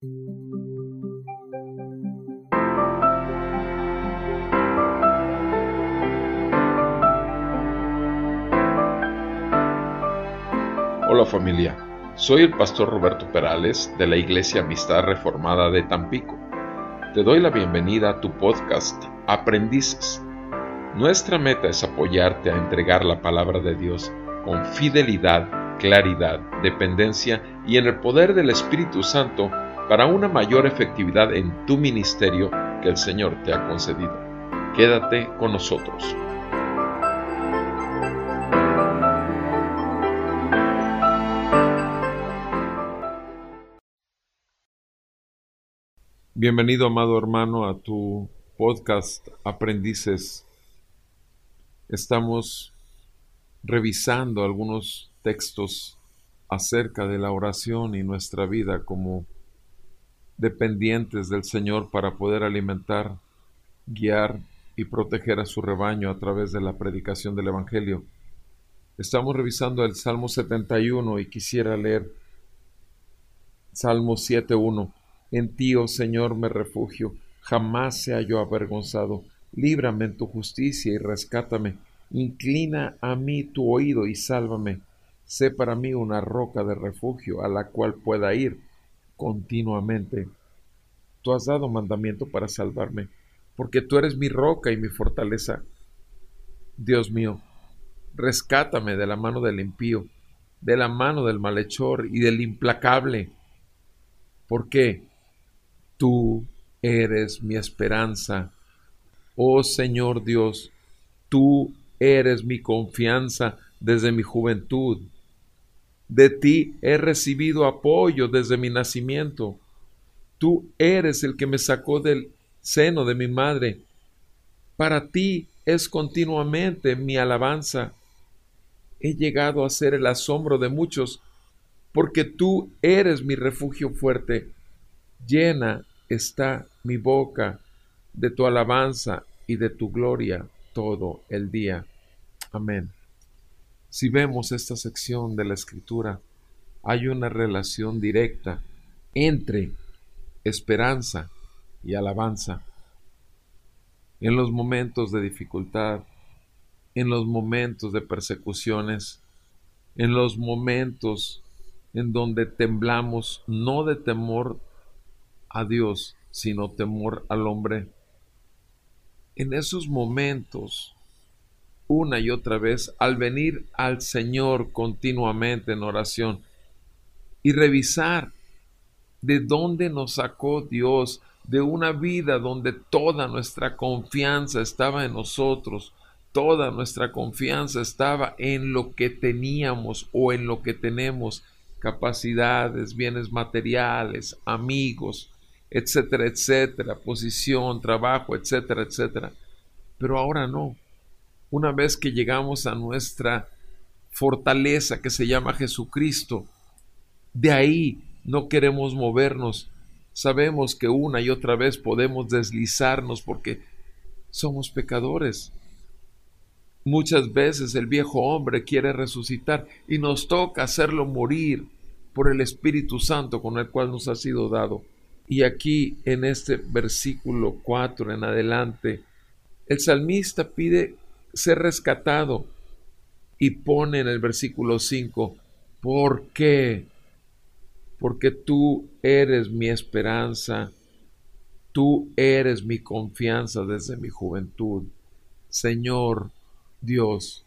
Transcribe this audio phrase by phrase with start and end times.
[0.00, 0.12] Hola
[11.26, 11.76] familia,
[12.14, 16.38] soy el pastor Roberto Perales de la Iglesia Amistad Reformada de Tampico.
[17.12, 20.22] Te doy la bienvenida a tu podcast Aprendices.
[20.94, 24.12] Nuestra meta es apoyarte a entregar la palabra de Dios
[24.44, 29.50] con fidelidad, claridad, dependencia y en el poder del Espíritu Santo
[29.88, 32.50] para una mayor efectividad en tu ministerio
[32.82, 34.12] que el Señor te ha concedido.
[34.76, 36.04] Quédate con nosotros.
[46.34, 50.46] Bienvenido, amado hermano, a tu podcast Aprendices.
[51.88, 52.74] Estamos
[53.62, 55.98] revisando algunos textos
[56.50, 59.24] acerca de la oración y nuestra vida como
[60.38, 63.16] dependientes del Señor para poder alimentar,
[63.86, 64.38] guiar
[64.76, 68.04] y proteger a su rebaño a través de la predicación del Evangelio.
[68.96, 72.10] Estamos revisando el Salmo 71 y quisiera leer
[73.72, 74.92] Salmo 7.1.
[75.30, 79.24] En ti, oh Señor, me refugio, jamás sea yo avergonzado.
[79.52, 81.76] Líbrame en tu justicia y rescátame.
[82.10, 84.80] Inclina a mí tu oído y sálvame.
[85.26, 88.60] Sé para mí una roca de refugio a la cual pueda ir
[89.16, 90.28] continuamente.
[91.22, 93.08] Tú has dado mandamiento para salvarme,
[93.56, 95.62] porque tú eres mi roca y mi fortaleza.
[96.76, 97.40] Dios mío,
[98.14, 100.06] rescátame de la mano del impío,
[100.60, 103.30] de la mano del malhechor y del implacable.
[104.46, 105.02] Porque
[105.96, 106.46] tú
[106.82, 108.52] eres mi esperanza.
[109.36, 110.70] Oh Señor Dios,
[111.28, 115.02] tú eres mi confianza desde mi juventud.
[116.08, 119.58] De ti he recibido apoyo desde mi nacimiento.
[120.38, 123.80] Tú eres el que me sacó del seno de mi madre.
[124.76, 127.92] Para ti es continuamente mi alabanza.
[129.00, 131.20] He llegado a ser el asombro de muchos,
[131.92, 134.48] porque tú eres mi refugio fuerte.
[135.26, 137.60] Llena está mi boca
[138.12, 141.84] de tu alabanza y de tu gloria todo el día.
[142.52, 142.90] Amén.
[143.90, 146.20] Si vemos esta sección de la escritura,
[146.82, 148.62] hay una relación directa
[149.14, 149.72] entre
[150.48, 151.30] esperanza
[151.84, 152.64] y alabanza.
[154.20, 156.00] En los momentos de dificultad,
[156.94, 159.22] en los momentos de persecuciones,
[159.96, 161.42] en los momentos
[161.94, 164.60] en donde temblamos no de temor
[165.48, 167.88] a Dios, sino temor al hombre.
[169.36, 170.94] En esos momentos
[171.88, 176.42] una y otra vez al venir al Señor continuamente en oración
[177.42, 178.32] y revisar
[179.20, 185.92] de dónde nos sacó Dios, de una vida donde toda nuestra confianza estaba en nosotros,
[186.32, 191.42] toda nuestra confianza estaba en lo que teníamos o en lo que tenemos,
[191.78, 195.30] capacidades, bienes materiales, amigos,
[195.70, 199.32] etcétera, etcétera, posición, trabajo, etcétera, etcétera.
[199.98, 200.76] Pero ahora no
[201.50, 203.48] una vez que llegamos a nuestra
[204.10, 206.46] fortaleza que se llama Jesucristo,
[207.32, 209.70] de ahí no queremos movernos.
[210.12, 213.62] Sabemos que una y otra vez podemos deslizarnos porque
[214.28, 215.50] somos pecadores.
[216.84, 221.68] Muchas veces el viejo hombre quiere resucitar y nos toca hacerlo morir
[222.12, 224.82] por el Espíritu Santo con el cual nos ha sido dado.
[225.26, 229.00] Y aquí en este versículo 4 en adelante,
[229.68, 230.96] el salmista pide
[231.32, 232.44] ser rescatado.
[233.38, 235.36] Y pone en el versículo 5,
[235.80, 236.84] ¿por qué?
[237.98, 240.70] Porque tú eres mi esperanza,
[241.72, 244.84] tú eres mi confianza desde mi juventud.
[245.48, 246.30] Señor
[246.80, 247.44] Dios.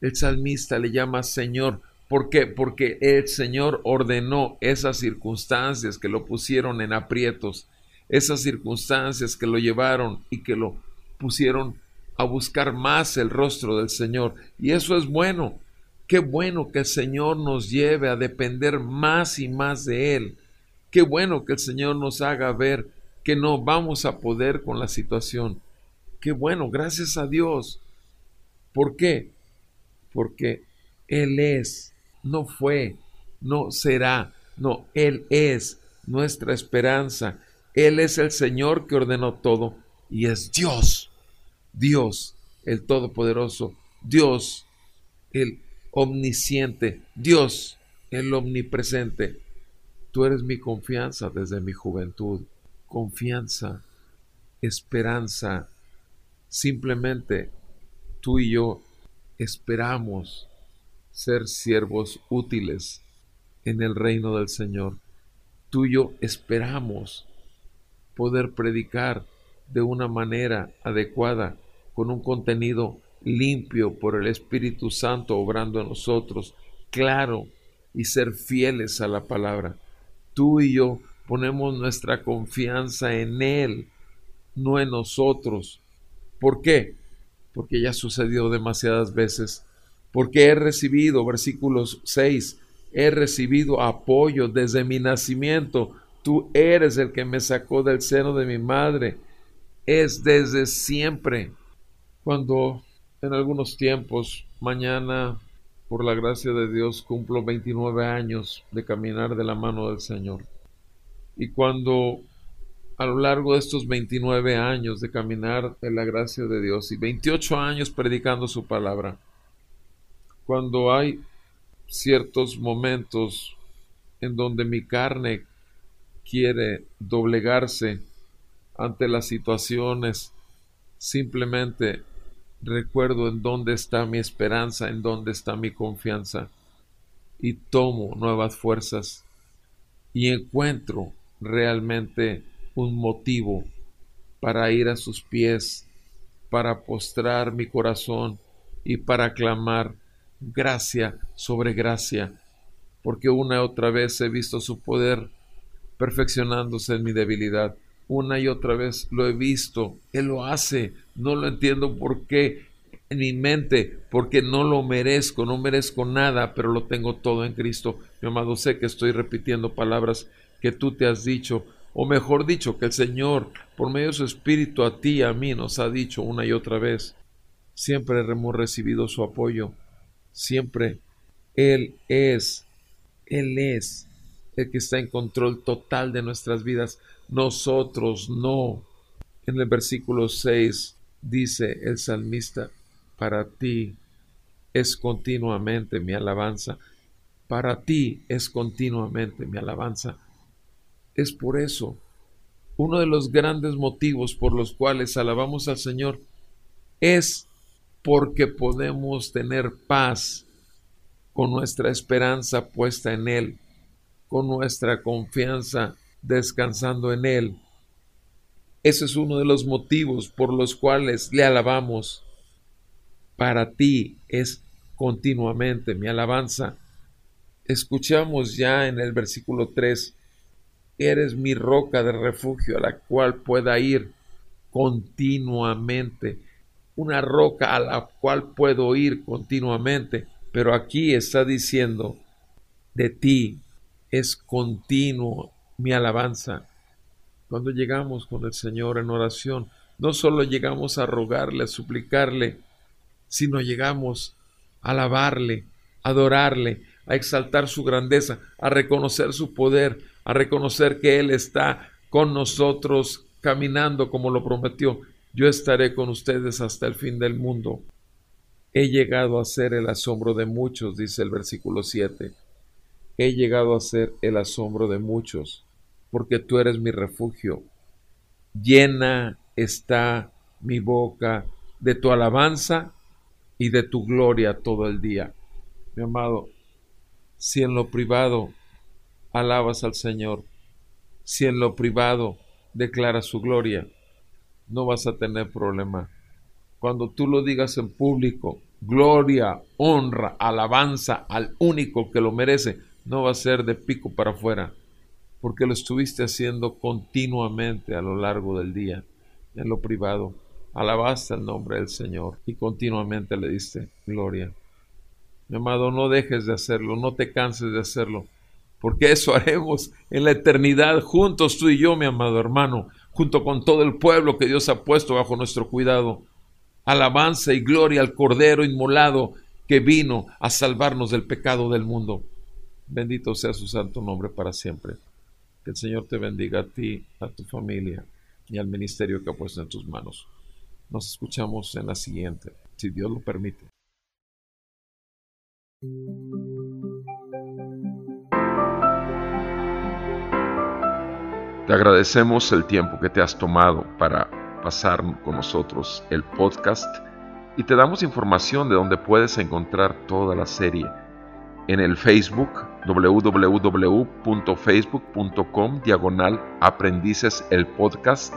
[0.00, 1.80] El salmista le llama Señor.
[2.08, 2.46] ¿Por qué?
[2.46, 7.68] Porque el Señor ordenó esas circunstancias que lo pusieron en aprietos,
[8.08, 10.76] esas circunstancias que lo llevaron y que lo
[11.18, 11.76] pusieron
[12.16, 14.34] a buscar más el rostro del Señor.
[14.58, 15.58] Y eso es bueno.
[16.10, 20.38] Qué bueno que el Señor nos lleve a depender más y más de Él.
[20.90, 22.88] Qué bueno que el Señor nos haga ver
[23.22, 25.60] que no vamos a poder con la situación.
[26.20, 27.78] Qué bueno, gracias a Dios.
[28.72, 29.30] ¿Por qué?
[30.12, 30.64] Porque
[31.06, 32.96] Él es, no fue,
[33.40, 35.78] no será, no, Él es
[36.08, 37.38] nuestra esperanza.
[37.72, 39.76] Él es el Señor que ordenó todo
[40.10, 41.08] y es Dios.
[41.72, 42.34] Dios
[42.64, 44.66] el Todopoderoso, Dios
[45.30, 45.60] el
[45.92, 47.78] Omnisciente, Dios
[48.10, 49.40] el Omnipresente.
[50.10, 52.42] Tú eres mi confianza desde mi juventud.
[52.86, 53.82] Confianza,
[54.60, 55.68] esperanza.
[56.48, 57.50] Simplemente
[58.20, 58.82] tú y yo
[59.38, 60.48] esperamos
[61.12, 63.02] ser siervos útiles
[63.64, 64.96] en el reino del Señor.
[65.70, 67.26] Tú y yo esperamos
[68.16, 69.24] poder predicar
[69.72, 71.56] de una manera adecuada,
[71.94, 76.54] con un contenido limpio por el Espíritu Santo obrando en nosotros,
[76.90, 77.46] claro,
[77.94, 79.76] y ser fieles a la palabra.
[80.34, 83.88] Tú y yo ponemos nuestra confianza en Él,
[84.54, 85.80] no en nosotros.
[86.38, 86.94] ¿Por qué?
[87.52, 89.64] Porque ya sucedió demasiadas veces.
[90.12, 92.58] Porque he recibido, versículos 6,
[92.92, 95.94] he recibido apoyo desde mi nacimiento.
[96.22, 99.16] Tú eres el que me sacó del seno de mi madre.
[99.86, 101.52] Es desde siempre.
[102.24, 102.82] Cuando
[103.22, 105.38] en algunos tiempos, mañana,
[105.88, 110.44] por la gracia de Dios, cumplo 29 años de caminar de la mano del Señor.
[111.36, 112.20] Y cuando
[112.96, 116.96] a lo largo de estos 29 años de caminar en la gracia de Dios y
[116.96, 119.18] 28 años predicando su palabra,
[120.46, 121.20] cuando hay
[121.86, 123.56] ciertos momentos
[124.20, 125.44] en donde mi carne
[126.28, 128.00] quiere doblegarse
[128.76, 130.32] ante las situaciones,
[130.98, 132.02] simplemente
[132.62, 136.48] recuerdo en dónde está mi esperanza, en dónde está mi confianza,
[137.38, 139.24] y tomo nuevas fuerzas
[140.12, 142.42] y encuentro realmente
[142.74, 143.64] un motivo
[144.40, 145.86] para ir a sus pies,
[146.50, 148.38] para postrar mi corazón
[148.84, 149.94] y para clamar
[150.40, 152.32] gracia sobre gracia,
[153.02, 155.28] porque una y otra vez he visto su poder
[155.98, 157.76] perfeccionándose en mi debilidad.
[158.10, 159.96] Una y otra vez lo he visto.
[160.12, 160.94] Él lo hace.
[161.14, 162.64] No lo entiendo por qué
[163.08, 167.52] en mi mente, porque no lo merezco, no merezco nada, pero lo tengo todo en
[167.52, 168.00] Cristo.
[168.20, 170.28] Mi amado, sé que estoy repitiendo palabras
[170.60, 171.64] que tú te has dicho,
[171.94, 175.32] o mejor dicho, que el Señor, por medio de su Espíritu, a ti y a
[175.32, 177.14] mí nos ha dicho una y otra vez.
[177.74, 179.72] Siempre hemos recibido su apoyo
[180.32, 180.98] Siempre
[181.54, 182.66] Él es,
[183.26, 184.08] Él es
[184.56, 186.98] el que está en control total de nuestras vidas.
[187.30, 188.82] Nosotros no.
[189.46, 192.70] En el versículo 6 dice el salmista,
[193.16, 193.94] para ti
[194.72, 196.78] es continuamente mi alabanza.
[197.46, 200.16] Para ti es continuamente mi alabanza.
[201.14, 201.96] Es por eso
[202.76, 206.18] uno de los grandes motivos por los cuales alabamos al Señor
[207.00, 207.46] es
[208.02, 210.46] porque podemos tener paz
[211.32, 213.58] con nuestra esperanza puesta en Él,
[214.28, 217.56] con nuestra confianza descansando en Él.
[218.82, 222.24] Ese es uno de los motivos por los cuales le alabamos.
[223.36, 224.62] Para ti es
[224.94, 226.76] continuamente mi alabanza.
[227.64, 230.14] Escuchamos ya en el versículo 3,
[230.98, 234.12] eres mi roca de refugio a la cual pueda ir
[234.70, 236.38] continuamente
[237.00, 242.18] una roca a la cual puedo ir continuamente, pero aquí está diciendo,
[242.94, 243.58] de ti
[244.10, 245.50] es continuo
[245.82, 246.66] mi alabanza.
[247.48, 249.68] Cuando llegamos con el Señor en oración,
[249.98, 252.58] no solo llegamos a rogarle, a suplicarle,
[253.28, 254.34] sino llegamos
[254.82, 255.64] a alabarle,
[256.02, 261.90] a adorarle, a exaltar su grandeza, a reconocer su poder, a reconocer que Él está
[262.08, 265.00] con nosotros caminando como lo prometió
[265.32, 267.82] yo estaré con ustedes hasta el fin del mundo.
[268.72, 272.32] He llegado a ser el asombro de muchos, dice el versículo 7.
[273.16, 275.64] He llegado a ser el asombro de muchos,
[276.10, 277.62] porque tú eres mi refugio.
[278.54, 281.46] Llena está mi boca
[281.78, 282.92] de tu alabanza
[283.58, 285.34] y de tu gloria todo el día.
[285.94, 286.48] Mi amado,
[287.36, 288.50] si en lo privado
[289.32, 290.44] alabas al Señor,
[291.24, 292.36] si en lo privado
[292.74, 293.86] declaras su gloria,
[294.68, 296.10] no vas a tener problema.
[296.78, 303.22] Cuando tú lo digas en público, gloria, honra, alabanza al único que lo merece, no
[303.22, 304.72] va a ser de pico para afuera,
[305.40, 309.02] porque lo estuviste haciendo continuamente a lo largo del día,
[309.54, 310.34] en lo privado.
[310.74, 314.52] Alabaste el nombre del Señor y continuamente le diste gloria.
[315.48, 318.26] Mi amado, no dejes de hacerlo, no te canses de hacerlo,
[318.80, 323.64] porque eso haremos en la eternidad juntos tú y yo, mi amado hermano junto con
[323.64, 326.22] todo el pueblo que Dios ha puesto bajo nuestro cuidado.
[326.84, 329.34] Alabanza y gloria al Cordero inmolado
[329.68, 332.22] que vino a salvarnos del pecado del mundo.
[332.86, 334.94] Bendito sea su santo nombre para siempre.
[335.64, 338.04] Que el Señor te bendiga a ti, a tu familia
[338.48, 340.26] y al ministerio que ha puesto en tus manos.
[340.88, 343.66] Nos escuchamos en la siguiente, si Dios lo permite.
[351.66, 354.28] Te agradecemos el tiempo que te has tomado para
[354.62, 356.92] pasar con nosotros el podcast
[357.56, 360.86] y te damos información de donde puedes encontrar toda la serie
[361.68, 362.50] en el Facebook
[362.86, 368.34] www.facebook.com diagonal aprendices el podcast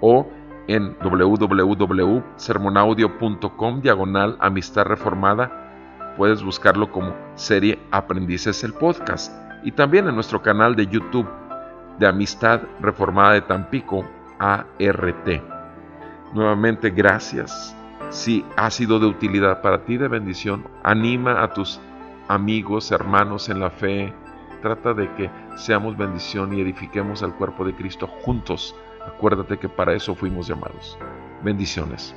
[0.00, 0.26] o
[0.66, 10.14] en www.sermonaudio.com diagonal amistad reformada puedes buscarlo como serie aprendices el podcast y también en
[10.14, 11.28] nuestro canal de YouTube
[11.98, 14.04] de Amistad Reformada de Tampico,
[14.38, 15.42] ART.
[16.32, 17.74] Nuevamente, gracias.
[18.10, 21.80] Si ha sido de utilidad para ti, de bendición, anima a tus
[22.28, 24.12] amigos, hermanos en la fe.
[24.62, 28.74] Trata de que seamos bendición y edifiquemos al cuerpo de Cristo juntos.
[29.06, 30.98] Acuérdate que para eso fuimos llamados.
[31.42, 32.14] Bendiciones.